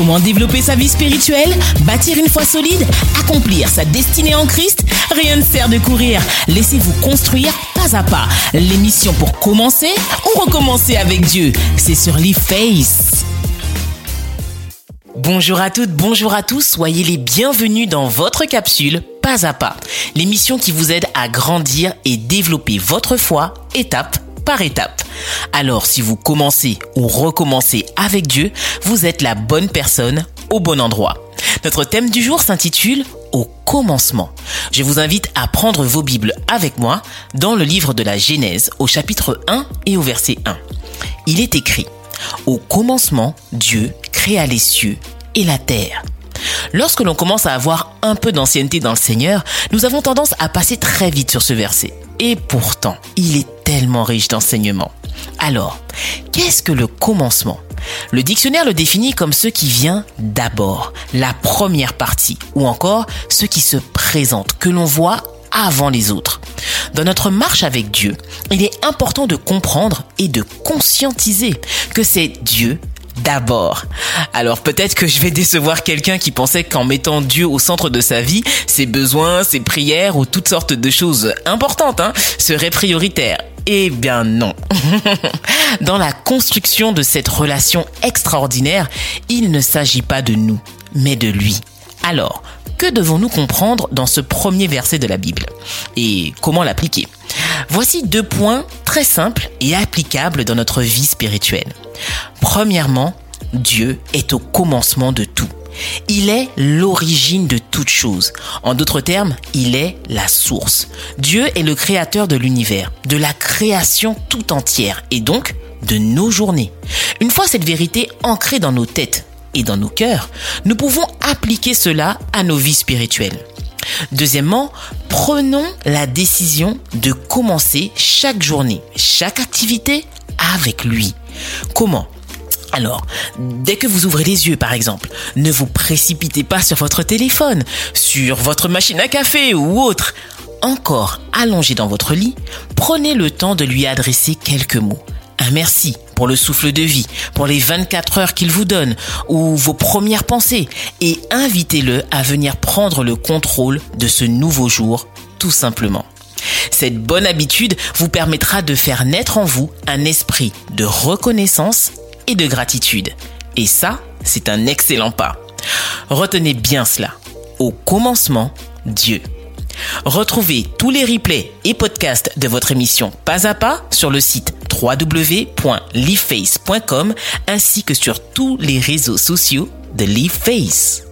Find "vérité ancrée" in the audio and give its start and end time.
117.64-118.58